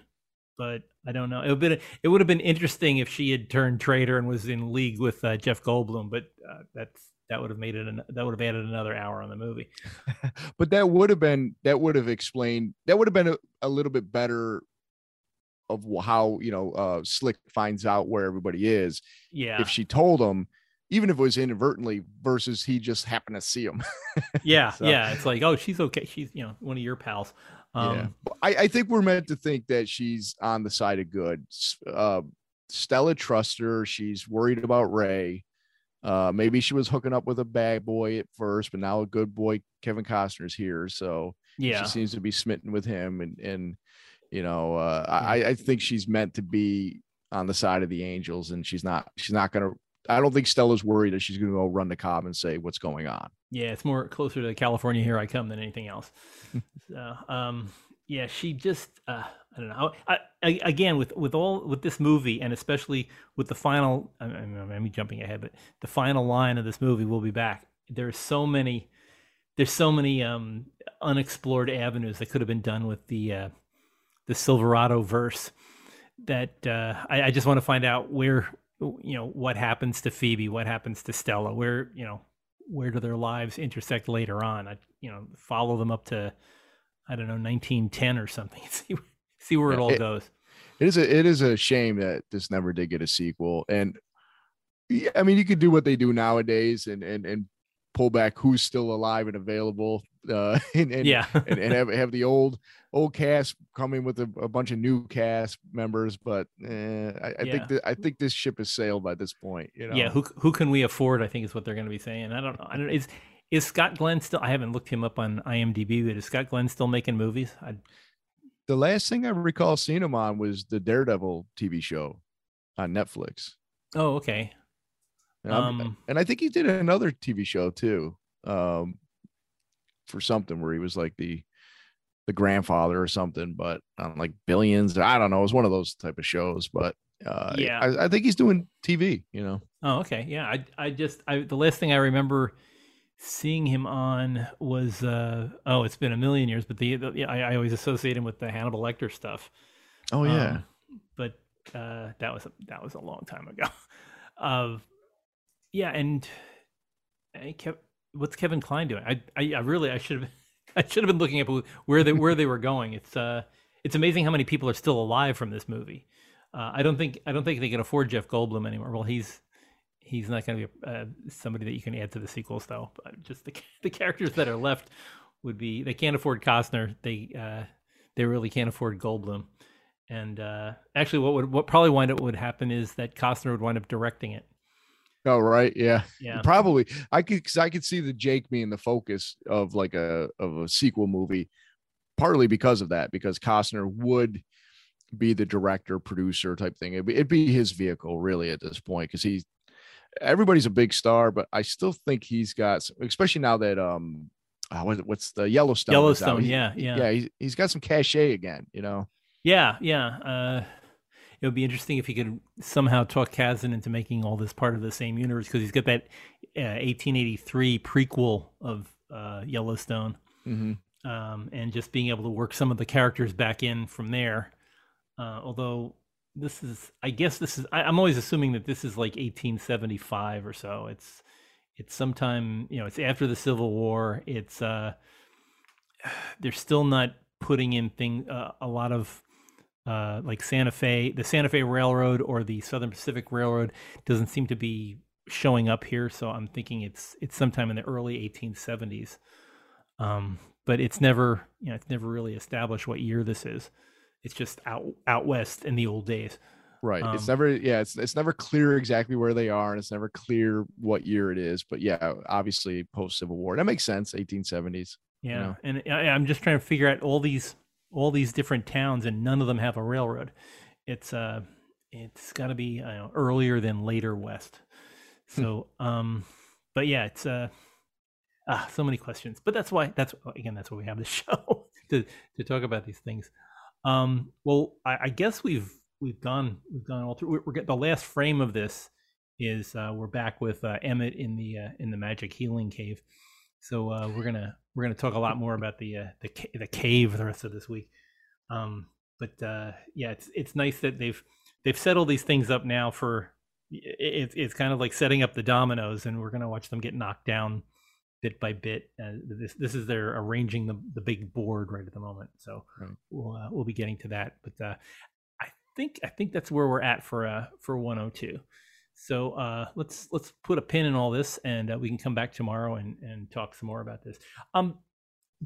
But 0.57 0.83
I 1.07 1.11
don't 1.13 1.31
know. 1.31 1.41
It 1.41 1.49
would 1.49 1.59
been 1.59 1.79
it 2.03 2.07
would 2.07 2.21
have 2.21 2.27
been 2.27 2.39
interesting 2.39 2.99
if 2.99 3.09
she 3.09 3.31
had 3.31 3.49
turned 3.49 3.81
traitor 3.81 4.17
and 4.17 4.27
was 4.27 4.47
in 4.47 4.71
league 4.71 4.99
with 4.99 5.23
uh, 5.23 5.37
Jeff 5.37 5.63
Goldblum. 5.63 6.11
But 6.11 6.25
uh, 6.51 6.63
that's 6.75 7.01
that 7.29 7.39
would 7.39 7.49
have 7.49 7.59
made 7.59 7.75
it 7.75 7.87
an, 7.87 8.01
that 8.09 8.25
would 8.25 8.33
have 8.37 8.41
added 8.41 8.65
another 8.65 8.93
hour 8.95 9.21
on 9.21 9.29
the 9.29 9.35
movie. 9.35 9.69
But 10.57 10.69
that 10.71 10.89
would 10.89 11.09
have 11.09 11.19
been 11.19 11.55
that 11.63 11.79
would 11.79 11.95
have 11.95 12.07
explained 12.07 12.73
that 12.85 12.97
would 12.97 13.07
have 13.07 13.13
been 13.13 13.29
a, 13.29 13.37
a 13.61 13.69
little 13.69 13.91
bit 13.91 14.11
better 14.11 14.61
of 15.69 15.85
how 16.03 16.39
you 16.41 16.51
know 16.51 16.71
uh, 16.73 17.01
Slick 17.03 17.37
finds 17.53 17.85
out 17.85 18.07
where 18.09 18.25
everybody 18.25 18.67
is 18.67 19.01
Yeah, 19.31 19.61
if 19.61 19.69
she 19.69 19.85
told 19.85 20.19
him, 20.21 20.47
even 20.89 21.09
if 21.09 21.17
it 21.17 21.21
was 21.21 21.37
inadvertently, 21.37 22.03
versus 22.21 22.63
he 22.63 22.79
just 22.79 23.05
happened 23.05 23.35
to 23.35 23.41
see 23.41 23.65
him. 23.65 23.81
yeah, 24.43 24.71
So- 24.71 24.85
yeah. 24.85 25.11
It's 25.13 25.25
like 25.25 25.41
oh, 25.41 25.55
she's 25.55 25.79
okay. 25.79 26.05
She's 26.05 26.29
you 26.33 26.43
know 26.43 26.55
one 26.59 26.77
of 26.77 26.83
your 26.83 26.95
pals. 26.97 27.33
Um, 27.73 27.95
yeah, 27.95 28.07
I, 28.41 28.49
I 28.63 28.67
think 28.67 28.89
we're 28.89 29.01
meant 29.01 29.27
to 29.27 29.37
think 29.37 29.67
that 29.67 29.87
she's 29.87 30.35
on 30.41 30.63
the 30.63 30.69
side 30.69 30.99
of 30.99 31.09
good. 31.09 31.47
Uh, 31.87 32.21
Stella 32.67 33.15
trusts 33.15 33.57
her. 33.59 33.85
She's 33.85 34.27
worried 34.27 34.61
about 34.63 34.91
Rae. 34.93 35.45
Uh, 36.03 36.31
maybe 36.33 36.59
she 36.59 36.73
was 36.73 36.87
hooking 36.87 37.13
up 37.13 37.25
with 37.27 37.39
a 37.39 37.45
bad 37.45 37.85
boy 37.85 38.17
at 38.17 38.25
first, 38.37 38.71
but 38.71 38.79
now 38.79 39.01
a 39.01 39.05
good 39.05 39.35
boy, 39.35 39.61
Kevin 39.81 40.03
Costner's 40.03 40.55
here, 40.55 40.87
so 40.89 41.35
yeah, 41.57 41.83
she 41.83 41.89
seems 41.89 42.11
to 42.11 42.19
be 42.19 42.31
smitten 42.31 42.71
with 42.71 42.85
him. 42.85 43.21
And 43.21 43.37
and 43.39 43.77
you 44.31 44.41
know, 44.43 44.75
uh, 44.75 45.05
I 45.07 45.45
I 45.45 45.55
think 45.55 45.81
she's 45.81 46.07
meant 46.07 46.33
to 46.35 46.41
be 46.41 47.01
on 47.31 47.47
the 47.47 47.53
side 47.53 47.83
of 47.83 47.89
the 47.89 48.03
angels, 48.03 48.51
and 48.51 48.65
she's 48.65 48.83
not. 48.83 49.07
She's 49.17 49.33
not 49.33 49.51
gonna. 49.51 49.71
I 50.09 50.19
don't 50.19 50.33
think 50.33 50.47
Stella's 50.47 50.83
worried 50.83 51.13
that 51.13 51.21
she's 51.21 51.37
gonna 51.37 51.51
go 51.51 51.67
run 51.67 51.89
to 51.89 51.95
Cobb 51.95 52.25
and 52.25 52.35
say 52.35 52.57
what's 52.57 52.79
going 52.79 53.07
on. 53.07 53.29
yeah. 53.51 53.67
It's 53.67 53.85
more 53.85 54.07
closer 54.07 54.41
to 54.41 54.55
California. 54.55 55.03
Here 55.03 55.17
I 55.19 55.27
come 55.27 55.47
than 55.49 55.59
anything 55.59 55.87
else. 55.87 56.11
so, 56.89 57.15
um, 57.29 57.69
yeah, 58.07 58.25
she 58.27 58.53
just 58.53 58.89
uh, 59.07 59.23
I 59.55 59.59
don't 59.59 59.69
know. 59.69 59.91
I, 60.07 60.17
I, 60.41 60.59
again, 60.63 60.97
with 60.97 61.15
with 61.15 61.35
all 61.35 61.67
with 61.67 61.81
this 61.81 61.99
movie, 61.99 62.41
and 62.41 62.53
especially 62.53 63.09
with 63.35 63.47
the 63.47 63.55
final, 63.55 64.11
I, 64.19 64.25
I, 64.25 64.29
I'm 64.29 64.89
jumping 64.91 65.21
ahead, 65.21 65.41
but 65.41 65.51
the 65.81 65.87
final 65.87 66.25
line 66.25 66.57
of 66.57 66.63
this 66.63 66.79
movie, 66.79 67.03
"We'll 67.03 67.19
be 67.21 67.31
back." 67.31 67.67
There's 67.89 68.17
so 68.17 68.47
many, 68.47 68.89
there's 69.57 69.71
so 69.71 69.91
many 69.91 70.23
um, 70.23 70.67
unexplored 71.01 71.69
avenues 71.69 72.19
that 72.19 72.29
could 72.29 72.39
have 72.39 72.47
been 72.47 72.61
done 72.61 72.87
with 72.87 73.05
the 73.07 73.33
uh, 73.33 73.49
the 74.27 74.35
Silverado 74.35 75.01
verse. 75.01 75.51
That 76.25 76.65
uh, 76.65 76.93
I, 77.09 77.23
I 77.23 77.31
just 77.31 77.45
want 77.45 77.57
to 77.57 77.61
find 77.61 77.83
out 77.83 78.09
where 78.11 78.47
you 78.79 79.15
know 79.15 79.27
what 79.27 79.57
happens 79.57 80.01
to 80.01 80.11
Phoebe, 80.11 80.47
what 80.47 80.65
happens 80.65 81.03
to 81.03 81.13
Stella, 81.13 81.53
where 81.53 81.91
you 81.93 82.05
know 82.05 82.21
where 82.69 82.89
do 82.89 83.01
their 83.01 83.17
lives 83.17 83.59
intersect 83.59 84.07
later 84.07 84.45
on. 84.45 84.69
I 84.69 84.77
you 85.01 85.11
know 85.11 85.27
follow 85.35 85.77
them 85.77 85.91
up 85.91 86.05
to 86.05 86.31
I 87.09 87.15
don't 87.17 87.27
know 87.27 87.33
1910 87.33 88.17
or 88.17 88.27
something. 88.27 88.61
See 89.41 89.57
where 89.57 89.73
it 89.73 89.79
all 89.79 89.91
It- 89.91 89.99
goes. 89.99 90.29
It 90.79 90.87
is 90.87 90.97
a 90.97 91.15
it 91.19 91.25
is 91.27 91.41
a 91.41 91.55
shame 91.55 91.97
that 91.97 92.23
this 92.31 92.49
never 92.49 92.73
did 92.73 92.89
get 92.89 93.03
a 93.03 93.07
sequel. 93.07 93.65
And 93.69 93.99
I 95.15 95.21
mean, 95.23 95.37
you 95.37 95.45
could 95.45 95.59
do 95.59 95.69
what 95.69 95.85
they 95.85 95.95
do 95.95 96.11
nowadays 96.11 96.87
and 96.87 97.03
and 97.03 97.25
and 97.25 97.45
pull 97.93 98.09
back 98.09 98.37
who's 98.39 98.61
still 98.63 98.91
alive 98.91 99.27
and 99.27 99.35
available. 99.35 100.01
Uh, 100.27 100.57
and, 100.75 100.91
and 100.91 101.05
yeah, 101.05 101.25
and, 101.33 101.59
and 101.59 101.73
have, 101.73 101.89
have 101.89 102.11
the 102.11 102.23
old 102.23 102.57
old 102.93 103.13
cast 103.13 103.55
come 103.75 103.93
in 103.93 104.03
with 104.03 104.19
a, 104.19 104.29
a 104.41 104.47
bunch 104.47 104.71
of 104.71 104.79
new 104.79 105.05
cast 105.07 105.59
members, 105.71 106.17
but 106.17 106.47
eh, 106.63 107.11
I, 107.21 107.27
I 107.27 107.43
Yeah. 107.43 107.51
think 107.51 107.67
that 107.69 107.81
I 107.87 107.93
think 107.93 108.17
this 108.17 108.33
ship 108.33 108.57
has 108.57 108.71
sailed 108.71 109.03
by 109.03 109.13
this 109.15 109.33
point. 109.33 109.69
You 109.75 109.87
know, 109.89 109.95
yeah. 109.95 110.09
Who 110.09 110.23
who 110.37 110.51
can 110.51 110.71
we 110.71 110.81
afford? 110.81 111.21
I 111.21 111.27
think 111.27 111.45
is 111.45 111.53
what 111.53 111.63
they're 111.63 111.75
going 111.75 111.85
to 111.85 111.91
be 111.91 111.99
saying. 111.99 112.31
I 112.31 112.41
don't 112.41 112.59
know. 112.59 112.67
I 112.69 112.77
don't. 112.77 112.89
Is 112.89 113.07
is 113.51 113.65
Scott 113.65 113.97
Glenn 113.97 114.19
still? 114.19 114.39
I 114.41 114.49
haven't 114.49 114.71
looked 114.71 114.89
him 114.89 115.03
up 115.03 115.19
on 115.19 115.41
IMDb, 115.45 116.05
but 116.07 116.17
is 116.17 116.25
Scott 116.25 116.49
Glenn 116.49 116.67
still 116.69 116.87
making 116.87 117.17
movies? 117.17 117.53
I, 117.61 117.75
the 118.67 118.75
last 118.75 119.09
thing 119.09 119.25
I 119.25 119.29
recall 119.29 119.77
seeing 119.77 120.03
him 120.03 120.15
on 120.15 120.37
was 120.37 120.65
the 120.65 120.79
Daredevil 120.79 121.47
TV 121.57 121.81
show 121.81 122.21
on 122.77 122.93
Netflix. 122.93 123.55
oh, 123.95 124.15
okay. 124.15 124.51
And, 125.43 125.53
Um, 125.53 125.97
and 126.07 126.19
I 126.19 126.23
think 126.23 126.39
he 126.39 126.49
did 126.49 126.67
another 126.67 127.11
TV 127.11 127.45
show 127.45 127.71
too, 127.71 128.15
um, 128.43 128.99
for 130.07 130.21
something 130.21 130.61
where 130.61 130.73
he 130.73 130.79
was 130.79 130.95
like 130.95 131.15
the 131.17 131.43
the 132.27 132.33
grandfather 132.33 133.01
or 133.01 133.07
something, 133.07 133.53
but 133.55 133.81
on 133.97 134.15
like 134.17 134.31
billions. 134.45 134.95
I 134.97 135.17
don't 135.17 135.31
know. 135.31 135.39
It 135.39 135.41
was 135.41 135.53
one 135.53 135.65
of 135.65 135.71
those 135.71 135.95
type 135.95 136.19
of 136.19 136.25
shows, 136.25 136.67
but 136.67 136.95
uh, 137.25 137.55
Yeah. 137.57 137.79
I, 137.79 138.05
I 138.05 138.07
think 138.07 138.25
he's 138.25 138.35
doing 138.35 138.67
TV. 138.85 139.23
You 139.31 139.43
know, 139.43 139.61
Oh, 139.81 139.99
okay. 140.01 140.25
Yeah, 140.29 140.45
I 140.45 140.63
I 140.77 140.89
just 140.91 141.21
I 141.27 141.39
the 141.39 141.57
last 141.57 141.79
thing 141.79 141.91
I 141.91 141.97
remember 141.97 142.53
seeing 143.23 143.67
him 143.67 143.85
on 143.85 144.47
was 144.59 145.03
uh 145.03 145.49
oh, 145.65 145.83
it's 145.83 145.95
been 145.95 146.11
a 146.11 146.17
million 146.17 146.49
years, 146.49 146.65
but 146.65 146.77
the, 146.77 146.95
the 146.95 147.25
I, 147.25 147.51
I 147.51 147.55
always 147.55 147.71
associate 147.71 148.17
him 148.17 148.23
with 148.23 148.39
the 148.39 148.49
Hannibal 148.49 148.81
Lecter 148.81 149.11
stuff. 149.11 149.51
oh 150.11 150.23
yeah, 150.23 150.57
Um, 150.57 150.63
but 151.15 151.39
uh 151.75 152.09
that 152.19 152.33
was 152.33 152.47
a, 152.47 152.51
that 152.67 152.81
was 152.81 152.95
a 152.95 152.99
long 152.99 153.23
time 153.27 153.47
ago. 153.47 153.65
Uh, 154.37 154.77
yeah, 155.71 155.91
and 155.91 156.27
I 157.35 157.53
kept 157.57 157.83
what's 158.13 158.35
Kevin 158.35 158.59
Kline 158.59 158.87
doing? 158.87 159.03
I 159.05 159.21
I, 159.37 159.53
I 159.55 159.59
really 159.59 159.91
I 159.91 159.99
should 159.99 160.21
have 160.21 160.31
I 160.75 160.83
should 160.83 161.03
have 161.03 161.07
been 161.07 161.19
looking 161.19 161.41
up 161.41 161.65
where 161.85 162.03
they 162.03 162.13
where 162.13 162.33
they 162.33 162.47
were 162.47 162.57
going. 162.57 162.93
It's 162.93 163.15
uh 163.15 163.43
it's 163.83 163.95
amazing 163.95 164.25
how 164.25 164.31
many 164.31 164.45
people 164.45 164.67
are 164.69 164.73
still 164.73 164.99
alive 164.99 165.37
from 165.37 165.51
this 165.51 165.69
movie. 165.69 166.07
Uh, 166.53 166.71
I 166.73 166.81
don't 166.81 166.97
think 166.97 167.19
I 167.27 167.31
don't 167.31 167.43
think 167.43 167.59
they 167.59 167.69
can 167.69 167.79
afford 167.79 168.09
Jeff 168.09 168.27
Goldblum 168.27 168.65
anymore. 168.67 168.91
Well, 168.91 169.03
he's 169.03 169.41
he's 170.01 170.29
not 170.29 170.45
going 170.45 170.59
to 170.59 170.67
be 170.67 170.73
uh, 170.85 171.05
somebody 171.29 171.65
that 171.65 171.73
you 171.73 171.81
can 171.81 171.95
add 171.95 172.11
to 172.11 172.19
the 172.19 172.27
sequels, 172.27 172.65
though. 172.65 172.91
But 173.03 173.21
just 173.23 173.45
the 173.45 173.53
the 173.83 173.89
characters 173.89 174.33
that 174.33 174.47
are 174.47 174.57
left 174.57 174.89
would 175.43 175.57
be 175.57 175.83
they 175.83 175.93
can't 175.93 176.15
afford 176.15 176.43
Costner. 176.43 176.95
They 177.01 177.29
uh, 177.37 177.63
they 178.15 178.25
really 178.25 178.49
can't 178.49 178.69
afford 178.69 178.99
Goldblum. 178.99 179.45
And 180.09 180.39
uh, 180.39 180.73
actually, 180.95 181.19
what 181.19 181.33
would 181.35 181.51
what 181.51 181.67
probably 181.67 181.89
wind 181.89 182.11
up 182.11 182.19
would 182.19 182.35
happen 182.35 182.71
is 182.71 182.93
that 182.93 183.15
Costner 183.15 183.51
would 183.51 183.61
wind 183.61 183.77
up 183.77 183.87
directing 183.87 184.31
it. 184.31 184.45
oh 185.25 185.39
right, 185.39 185.71
yeah, 185.75 186.03
Yeah, 186.19 186.41
probably. 186.41 186.85
I 187.11 187.21
could 187.21 187.43
cause 187.43 187.57
I 187.57 187.69
could 187.69 187.85
see 187.85 188.01
the 188.01 188.13
Jake 188.13 188.49
being 188.49 188.69
the 188.69 188.77
focus 188.77 189.37
of 189.47 189.73
like 189.73 189.93
a 189.93 190.29
of 190.39 190.57
a 190.57 190.67
sequel 190.67 191.07
movie, 191.07 191.49
partly 192.17 192.47
because 192.47 192.81
of 192.81 192.89
that, 192.89 193.11
because 193.11 193.39
Costner 193.39 193.89
would 193.89 194.43
be 195.17 195.33
the 195.33 195.45
director, 195.45 195.99
producer 195.99 196.55
type 196.55 196.77
thing. 196.77 196.93
It'd 196.93 197.05
be, 197.05 197.13
it'd 197.13 197.27
be 197.27 197.51
his 197.51 197.71
vehicle 197.71 198.19
really 198.19 198.49
at 198.49 198.61
this 198.61 198.79
point 198.79 199.09
because 199.09 199.23
he's 199.23 199.45
everybody's 200.19 200.65
a 200.65 200.69
big 200.71 200.93
star, 200.93 201.31
but 201.31 201.47
I 201.53 201.61
still 201.61 201.93
think 201.93 202.23
he's 202.23 202.53
got, 202.53 202.87
especially 203.01 203.41
now 203.41 203.57
that 203.57 203.79
um, 203.79 204.29
uh, 204.71 204.83
what's 204.83 205.31
the 205.31 205.49
Yellowstone? 205.49 205.93
Yellowstone, 205.93 206.43
yeah, 206.45 206.73
yeah, 206.75 206.97
yeah. 206.97 207.11
He's, 207.11 207.29
he's 207.39 207.55
got 207.55 207.69
some 207.71 207.81
cachet 207.81 208.33
again, 208.33 208.67
you 208.73 208.81
know. 208.81 209.07
Yeah, 209.43 209.77
yeah. 209.81 210.07
Uh, 210.17 210.63
it 211.41 211.47
would 211.47 211.55
be 211.55 211.63
interesting 211.63 211.97
if 211.97 212.05
he 212.05 212.13
could 212.13 212.39
somehow 212.59 213.03
talk 213.03 213.31
Kasdan 213.31 213.73
into 213.73 213.89
making 213.89 214.23
all 214.23 214.37
this 214.37 214.53
part 214.53 214.75
of 214.75 214.81
the 214.81 214.91
same 214.91 215.17
universe 215.17 215.47
because 215.47 215.61
he's 215.61 215.71
got 215.71 215.85
that 215.85 216.03
uh, 216.55 216.77
1883 216.83 217.79
prequel 217.79 218.45
of 218.61 218.87
uh, 219.13 219.41
Yellowstone, 219.45 220.17
Mm-hmm. 220.47 221.09
um, 221.09 221.49
and 221.51 221.71
just 221.71 221.91
being 221.91 222.09
able 222.09 222.23
to 222.23 222.29
work 222.29 222.53
some 222.53 222.71
of 222.71 222.77
the 222.77 222.85
characters 222.85 223.31
back 223.33 223.61
in 223.63 223.85
from 223.87 224.09
there. 224.11 224.51
Uh, 225.19 225.39
although 225.43 225.93
this 226.35 226.63
is, 226.63 226.91
I 227.03 227.09
guess 227.09 227.37
this 227.37 227.57
is, 227.57 227.65
I, 227.71 227.83
I'm 227.83 227.99
always 227.99 228.17
assuming 228.17 228.53
that 228.53 228.65
this 228.65 228.83
is 228.83 228.97
like 228.97 229.11
1875 229.11 230.45
or 230.45 230.53
so. 230.53 230.87
It's, 230.87 231.23
it's 231.77 231.93
sometime, 231.93 232.67
you 232.69 232.79
know, 232.79 232.85
it's 232.85 232.99
after 232.99 233.27
the 233.27 233.35
Civil 233.35 233.71
War. 233.71 234.23
It's, 234.25 234.61
uh, 234.61 234.93
they're 236.39 236.51
still 236.51 236.83
not 236.83 237.15
putting 237.39 237.73
in 237.73 237.89
thing 237.89 238.29
uh, 238.29 238.51
a 238.61 238.67
lot 238.67 238.91
of 238.91 239.23
uh, 239.85 240.21
like 240.23 240.43
Santa 240.43 240.71
Fe, 240.71 241.11
the 241.11 241.23
Santa 241.23 241.49
Fe 241.49 241.63
Railroad 241.63 242.21
or 242.21 242.43
the 242.43 242.61
Southern 242.61 242.91
Pacific 242.91 243.31
Railroad 243.31 243.73
doesn't 244.05 244.27
seem 244.27 244.47
to 244.47 244.55
be 244.55 244.97
showing 245.27 245.69
up 245.69 245.83
here. 245.83 246.09
So 246.09 246.29
I'm 246.29 246.47
thinking 246.47 246.83
it's 246.83 247.15
it's 247.21 247.35
sometime 247.35 247.69
in 247.69 247.77
the 247.77 247.81
early 247.83 248.17
1870s. 248.29 249.17
Um, 249.99 250.39
but 250.65 250.79
it's 250.79 251.01
never 251.01 251.47
you 251.59 251.69
know 251.69 251.75
it's 251.75 251.89
never 251.89 252.07
really 252.07 252.35
established 252.35 252.87
what 252.87 252.99
year 252.99 253.23
this 253.23 253.45
is. 253.45 253.71
It's 254.23 254.33
just 254.33 254.61
out 254.65 254.85
out 255.07 255.25
west 255.25 255.65
in 255.65 255.75
the 255.75 255.87
old 255.87 256.05
days. 256.05 256.37
Right. 256.83 257.03
it's 257.13 257.29
Um, 257.29 257.33
never, 257.33 257.49
yeah, 257.55 257.79
it's 257.81 257.95
it's 257.97 258.15
never 258.15 258.33
clear 258.33 258.77
exactly 258.77 259.15
where 259.15 259.35
they 259.35 259.49
are, 259.49 259.71
and 259.71 259.79
it's 259.79 259.91
never 259.91 260.09
clear 260.09 260.65
what 260.79 261.05
year 261.05 261.31
it 261.31 261.37
is. 261.37 261.63
But 261.63 261.79
yeah, 261.79 262.13
obviously 262.27 262.83
post 262.85 263.19
Civil 263.19 263.37
War. 263.37 263.55
That 263.55 263.65
makes 263.65 263.83
sense. 263.83 264.13
1870s. 264.13 264.97
Yeah, 265.21 265.39
know? 265.39 265.55
and 265.63 265.83
I, 265.91 266.09
I'm 266.09 266.25
just 266.25 266.41
trying 266.41 266.59
to 266.59 266.65
figure 266.65 266.89
out 266.89 267.01
all 267.01 267.19
these 267.19 267.55
all 267.91 268.09
these 268.09 268.33
different 268.33 268.65
towns, 268.65 269.05
and 269.05 269.23
none 269.23 269.41
of 269.41 269.47
them 269.47 269.59
have 269.59 269.77
a 269.77 269.83
railroad. 269.83 270.31
It's 270.87 271.13
uh, 271.13 271.41
it's 271.91 272.33
got 272.33 272.47
to 272.47 272.55
be 272.55 272.79
know, 272.79 273.11
earlier 273.13 273.59
than 273.59 273.83
later 273.83 274.15
west. 274.15 274.59
So, 275.27 275.67
um, 275.79 276.25
but 276.75 276.87
yeah, 276.87 277.05
it's 277.05 277.25
uh, 277.25 277.47
ah, 278.49 278.67
so 278.69 278.83
many 278.83 278.97
questions. 278.97 279.39
But 279.41 279.53
that's 279.53 279.71
why 279.71 279.93
that's 279.95 280.13
again 280.35 280.55
that's 280.55 280.69
why 280.69 280.75
we 280.75 280.83
have 280.83 280.97
this 280.97 281.07
show 281.25 281.67
to 281.89 282.03
to 282.35 282.43
talk 282.43 282.63
about 282.63 282.85
these 282.85 282.99
things. 282.99 283.29
Um, 283.83 284.31
well, 284.43 284.73
I, 284.85 284.97
I 285.03 285.09
guess 285.09 285.43
we've 285.43 285.71
we've 285.99 286.19
gone 286.21 286.57
we've 286.71 286.83
gone 286.83 287.03
all 287.03 287.15
through. 287.15 287.29
We're, 287.29 287.41
we're 287.45 287.53
get 287.53 287.67
the 287.67 287.75
last 287.75 288.05
frame 288.05 288.41
of 288.41 288.53
this 288.53 288.89
is 289.39 289.75
uh, 289.75 289.91
we're 289.93 290.07
back 290.07 290.39
with 290.41 290.63
uh, 290.63 290.77
Emmett 290.83 291.15
in 291.15 291.35
the 291.35 291.57
uh, 291.57 291.69
in 291.79 291.91
the 291.91 291.97
magic 291.97 292.33
healing 292.33 292.69
cave. 292.69 293.01
So 293.59 293.91
uh, 293.91 294.07
we're 294.09 294.23
gonna 294.23 294.55
we're 294.75 294.83
gonna 294.83 294.95
talk 294.95 295.13
a 295.13 295.19
lot 295.19 295.37
more 295.37 295.53
about 295.53 295.77
the 295.77 295.97
uh, 295.97 296.07
the 296.21 296.29
ca- 296.29 296.51
the 296.53 296.67
cave 296.67 297.17
the 297.17 297.25
rest 297.25 297.43
of 297.43 297.51
this 297.51 297.67
week. 297.67 297.89
Um, 298.49 298.87
but 299.19 299.41
uh, 299.43 299.71
yeah, 299.95 300.11
it's 300.11 300.29
it's 300.33 300.55
nice 300.55 300.79
that 300.79 300.99
they've 300.99 301.21
they've 301.63 301.77
set 301.77 301.97
all 301.97 302.05
these 302.05 302.23
things 302.23 302.49
up 302.49 302.65
now 302.65 302.91
for 302.91 303.33
it's 303.71 304.33
it's 304.35 304.53
kind 304.53 304.73
of 304.73 304.79
like 304.79 304.93
setting 304.93 305.23
up 305.23 305.33
the 305.33 305.43
dominoes, 305.43 306.05
and 306.05 306.19
we're 306.19 306.31
gonna 306.31 306.49
watch 306.49 306.69
them 306.69 306.81
get 306.81 306.93
knocked 306.93 307.25
down 307.25 307.63
bit 308.21 308.39
by 308.39 308.53
bit. 308.53 308.89
Uh, 309.01 309.13
this 309.27 309.53
this 309.55 309.75
is 309.75 309.87
their 309.87 310.17
arranging 310.17 310.65
the 310.67 310.79
the 310.93 311.01
big 311.01 311.33
board 311.33 311.71
right 311.71 311.85
at 311.85 311.93
the 311.93 311.99
moment. 311.99 312.29
So 312.37 312.65
Right. 312.79 312.89
we'll 313.09 313.35
uh, 313.35 313.49
we'll 313.51 313.65
be 313.65 313.73
getting 313.73 313.97
to 313.99 314.07
that. 314.09 314.37
But 314.43 314.65
uh, 314.65 314.75
I 315.41 315.47
think 315.75 315.99
I 316.03 316.07
think 316.07 316.31
that's 316.31 316.51
where 316.51 316.67
we're 316.67 316.81
at 316.81 317.03
for 317.03 317.27
uh 317.27 317.45
for 317.59 317.77
102. 317.77 318.39
So 318.93 319.31
uh, 319.33 319.65
let's 319.75 320.07
let's 320.11 320.33
put 320.43 320.57
a 320.57 320.61
pin 320.61 320.85
in 320.85 320.93
all 320.95 321.11
this, 321.11 321.39
and 321.43 321.71
uh, 321.71 321.77
we 321.79 321.87
can 321.87 321.97
come 321.97 322.13
back 322.13 322.33
tomorrow 322.33 322.75
and, 322.75 322.97
and 323.01 323.31
talk 323.31 323.55
some 323.55 323.67
more 323.67 323.81
about 323.81 324.03
this. 324.03 324.17
Um, 324.53 324.77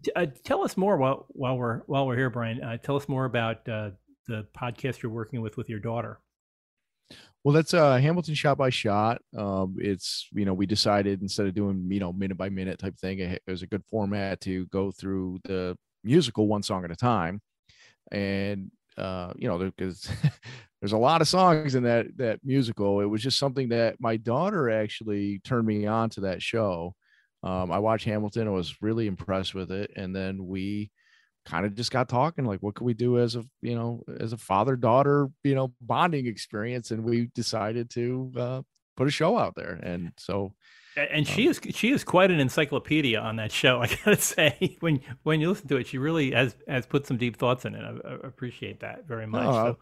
t- 0.03 0.12
uh, 0.15 0.25
tell 0.44 0.63
us 0.63 0.75
more 0.75 0.98
while 0.98 1.25
while 1.29 1.58
we're 1.58 1.79
while 1.86 2.05
we're 2.08 2.17
here, 2.17 2.29
Brian. 2.29 2.62
Uh, 2.62 2.77
tell 2.77 2.98
us 2.98 3.08
more 3.08 3.25
about 3.25 3.67
uh, 3.70 3.91
the 4.27 4.46
podcast 4.58 5.01
you're 5.01 5.12
working 5.12 5.41
with 5.41 5.55
with 5.58 5.70
your 5.70 5.79
daughter. 5.79 6.20
Well, 7.44 7.54
that's 7.54 7.74
uh 7.74 7.98
Hamilton 7.98 8.34
shot 8.34 8.58
by 8.58 8.70
shot. 8.70 9.22
Um, 9.38 9.76
it's 9.80 10.28
you 10.34 10.46
know 10.46 10.54
we 10.54 10.66
decided 10.66 11.22
instead 11.22 11.46
of 11.48 11.53
doing 11.53 11.88
you 11.92 12.00
know 12.00 12.12
minute 12.12 12.38
by 12.38 12.50
minute 12.50 12.79
type 12.79 12.98
thing, 12.98 13.20
it 13.20 13.42
it 13.46 13.51
was 13.51 13.62
a 13.62 13.68
good 13.68 13.84
format 13.86 14.42
to 14.42 14.66
go 14.68 14.92
through 14.92 15.40
the 15.44 15.77
musical 16.03 16.48
one 16.48 16.64
song 16.64 16.84
at 16.86 16.92
a 16.92 16.96
time, 16.96 17.42
and 18.12 18.72
uh 18.98 19.34
you 19.38 19.48
know 19.48 19.60
because 19.60 20.10
there's 20.82 20.94
a 20.94 20.98
lot 20.98 21.22
of 21.22 21.27
songs 21.27 21.75
in 21.75 21.84
that 21.84 22.18
that 22.18 22.40
musical. 22.44 23.01
It 23.01 23.06
was 23.06 23.24
just 23.24 23.40
something 23.40 23.70
that 23.70 23.98
my 24.00 24.18
daughter 24.18 24.70
actually 24.70 25.40
turned 25.40 25.68
me 25.68 25.86
on 25.88 26.10
to 26.12 26.22
that 26.22 26.42
show. 26.42 26.96
Um, 27.44 27.72
I 27.72 27.79
watched 27.79 28.06
Hamilton. 28.06 28.48
I 28.48 28.51
was 28.51 28.82
really 28.82 29.08
impressed 29.08 29.56
with 29.56 29.72
it, 29.72 29.92
and 29.96 30.16
then 30.16 30.48
we 30.48 30.92
kind 31.46 31.66
of 31.66 31.75
just 31.75 31.92
got 31.92 32.10
talking 32.10 32.46
like 32.46 32.62
what 32.62 32.75
could 32.75 32.86
we 32.86 32.94
do 32.94 33.20
as 33.20 33.36
a 33.36 33.44
you 33.62 33.75
know 33.75 34.03
as 34.20 34.34
a 34.34 34.38
father 34.38 34.75
daughter 34.75 35.29
you 35.44 35.55
know 35.55 35.74
bonding 35.81 36.25
experience 36.27 36.92
and 36.92 37.03
we 37.03 37.27
decided 37.36 37.90
to 37.90 38.31
uh 38.38 38.62
put 38.98 39.08
a 39.08 39.12
show 39.12 39.38
out 39.38 39.55
there 39.55 39.79
and 39.84 40.12
so 40.18 40.53
And 40.96 41.27
she 41.27 41.48
is 41.48 41.60
she 41.72 41.92
is 41.92 42.03
quite 42.05 42.31
an 42.31 42.40
encyclopedia 42.40 43.20
on 43.20 43.36
that 43.36 43.51
show. 43.51 43.81
I 43.84 43.88
gotta 43.88 44.20
say, 44.20 44.77
when 44.79 45.01
when 45.24 45.42
you 45.42 45.50
listen 45.50 45.68
to 45.68 45.77
it, 45.77 45.88
she 45.88 45.98
really 45.98 46.31
has 46.31 46.55
has 46.68 46.86
put 46.86 47.05
some 47.05 47.18
deep 47.18 47.36
thoughts 47.38 47.66
in 47.66 47.75
it. 47.75 47.84
I, 47.84 48.10
I 48.10 48.14
appreciate 48.24 48.79
that 48.79 49.05
very 49.05 49.27
much. 49.27 49.46
Oh, 49.46 49.51
So, 49.51 49.77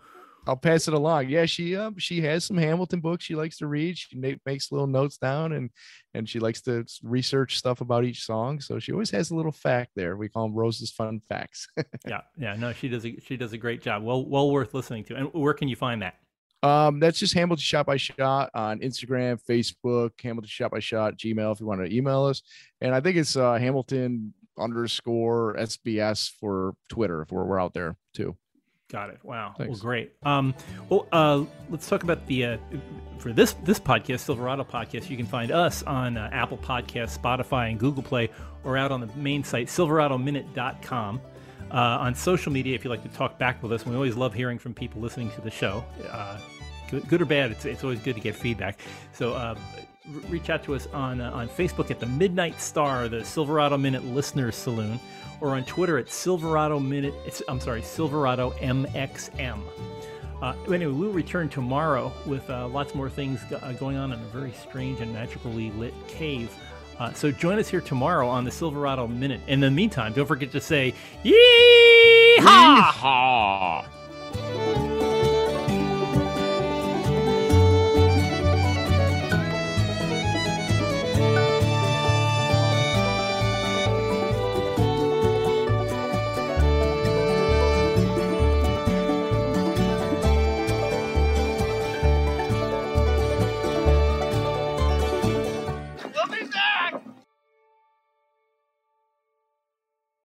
i'll 0.47 0.55
pass 0.55 0.87
it 0.87 0.93
along 0.93 1.27
yeah 1.29 1.45
she 1.45 1.75
um 1.75 1.97
she 1.97 2.21
has 2.21 2.43
some 2.43 2.57
hamilton 2.57 2.99
books 2.99 3.23
she 3.23 3.35
likes 3.35 3.57
to 3.57 3.67
read 3.67 3.97
she 3.97 4.17
make, 4.17 4.39
makes 4.45 4.71
little 4.71 4.87
notes 4.87 5.17
down 5.17 5.53
and 5.53 5.69
and 6.13 6.27
she 6.27 6.39
likes 6.39 6.61
to 6.61 6.85
research 7.01 7.57
stuff 7.57 7.81
about 7.81 8.03
each 8.03 8.25
song 8.25 8.59
so 8.59 8.79
she 8.79 8.91
always 8.91 9.09
has 9.09 9.31
a 9.31 9.35
little 9.35 9.51
fact 9.51 9.91
there 9.95 10.17
we 10.17 10.29
call 10.29 10.47
them 10.47 10.55
rose's 10.55 10.91
fun 10.91 11.21
facts 11.29 11.67
yeah, 12.07 12.21
yeah, 12.37 12.55
no, 12.55 12.73
she 12.73 12.89
does 12.89 13.05
a, 13.05 13.19
she 13.21 13.37
does 13.37 13.53
a 13.53 13.57
great 13.57 13.81
job. 13.81 14.03
Well, 14.03 14.25
well 14.25 14.51
worth 14.51 14.73
listening 14.73 15.03
to. 15.05 15.15
And 15.15 15.29
where 15.33 15.53
can 15.53 15.67
you 15.67 15.75
find 15.75 16.01
that? 16.01 16.15
Um, 16.61 16.99
that's 16.99 17.19
just 17.19 17.33
Hamilton 17.33 17.61
Shot 17.61 17.85
by 17.85 17.97
Shot 17.97 18.49
on 18.53 18.79
Instagram, 18.79 19.39
Facebook, 19.49 20.11
Hamilton 20.21 20.47
Shot 20.47 20.71
by 20.71 20.79
Shot, 20.79 21.17
Gmail 21.17 21.51
if 21.51 21.59
you 21.59 21.65
want 21.65 21.85
to 21.85 21.93
email 21.93 22.25
us. 22.25 22.41
And 22.81 22.95
I 22.95 23.01
think 23.01 23.17
it's 23.17 23.35
uh 23.35 23.53
Hamilton 23.53 24.33
underscore 24.57 25.55
SBS 25.55 26.31
for 26.39 26.75
Twitter 26.89 27.23
if 27.23 27.31
we're, 27.31 27.43
we're 27.43 27.59
out 27.59 27.73
there 27.73 27.97
too. 28.13 28.37
Got 28.91 29.09
it. 29.09 29.19
Wow. 29.23 29.53
Thanks. 29.57 29.71
Well, 29.71 29.79
great. 29.79 30.13
Um, 30.23 30.53
well, 30.89 31.07
uh, 31.11 31.45
let's 31.69 31.87
talk 31.87 32.03
about 32.03 32.25
the 32.27 32.45
uh, 32.45 32.57
for 33.17 33.33
this 33.33 33.53
this 33.63 33.79
podcast, 33.79 34.19
Silverado 34.19 34.63
podcast. 34.63 35.09
You 35.09 35.17
can 35.17 35.25
find 35.25 35.51
us 35.51 35.81
on 35.83 36.17
uh, 36.17 36.29
Apple 36.31 36.57
Podcasts, 36.57 37.17
Spotify, 37.17 37.69
and 37.71 37.79
Google 37.79 38.03
Play, 38.03 38.29
or 38.63 38.77
out 38.77 38.91
on 38.91 39.01
the 39.01 39.07
main 39.15 39.43
site 39.43 39.67
silveradominute.com. 39.67 41.21
Uh, 41.71 41.75
on 41.75 42.13
social 42.13 42.51
media, 42.51 42.75
if 42.75 42.83
you'd 42.83 42.91
like 42.91 43.01
to 43.01 43.09
talk 43.17 43.39
back 43.39 43.63
with 43.63 43.71
us, 43.71 43.83
we 43.83 43.95
always 43.95 44.15
love 44.15 44.31
hearing 44.33 44.59
from 44.59 44.75
people 44.75 45.01
listening 45.01 45.31
to 45.31 45.41
the 45.41 45.49
show. 45.49 45.83
Uh, 46.11 46.37
good, 46.91 47.07
good 47.07 47.21
or 47.21 47.25
bad, 47.25 47.49
it's, 47.49 47.65
it's 47.65 47.83
always 47.83 47.99
good 47.99 48.13
to 48.15 48.21
get 48.21 48.35
feedback. 48.35 48.79
So 49.11 49.33
uh, 49.33 49.55
reach 50.29 50.49
out 50.49 50.63
to 50.63 50.75
us 50.75 50.87
on 50.93 51.21
uh, 51.21 51.31
on 51.31 51.47
Facebook 51.47 51.91
at 51.91 51.99
the 51.99 52.05
Midnight 52.05 52.59
Star, 52.59 53.07
the 53.07 53.23
Silverado 53.23 53.77
Minute 53.77 54.03
Listeners 54.05 54.55
Saloon, 54.55 54.99
or 55.41 55.49
on 55.49 55.63
Twitter 55.65 55.97
at 55.97 56.09
Silverado 56.09 56.79
Minute. 56.79 57.13
I'm 57.47 57.59
sorry, 57.59 57.81
Silverado 57.81 58.51
MXM. 58.51 59.61
Uh, 60.41 60.55
anyway, 60.71 60.91
we'll 60.91 61.11
return 61.11 61.47
tomorrow 61.47 62.11
with 62.25 62.49
uh, 62.49 62.67
lots 62.67 62.93
more 62.93 63.09
things 63.09 63.39
uh, 63.51 63.71
going 63.73 63.95
on 63.95 64.11
in 64.11 64.19
a 64.19 64.25
very 64.25 64.51
strange 64.51 64.99
and 64.99 65.13
magically 65.13 65.71
lit 65.71 65.93
cave. 66.07 66.53
Uh, 66.99 67.13
so 67.13 67.31
join 67.31 67.57
us 67.57 67.69
here 67.69 67.81
tomorrow 67.81 68.27
on 68.27 68.43
the 68.43 68.51
Silverado 68.51 69.07
Minute. 69.07 69.41
In 69.47 69.61
the 69.61 69.71
meantime, 69.71 70.13
don't 70.13 70.27
forget 70.27 70.51
to 70.51 70.61
say, 70.61 70.93
Yeehaw! 71.23 72.91
Yeehaw! 72.91 73.85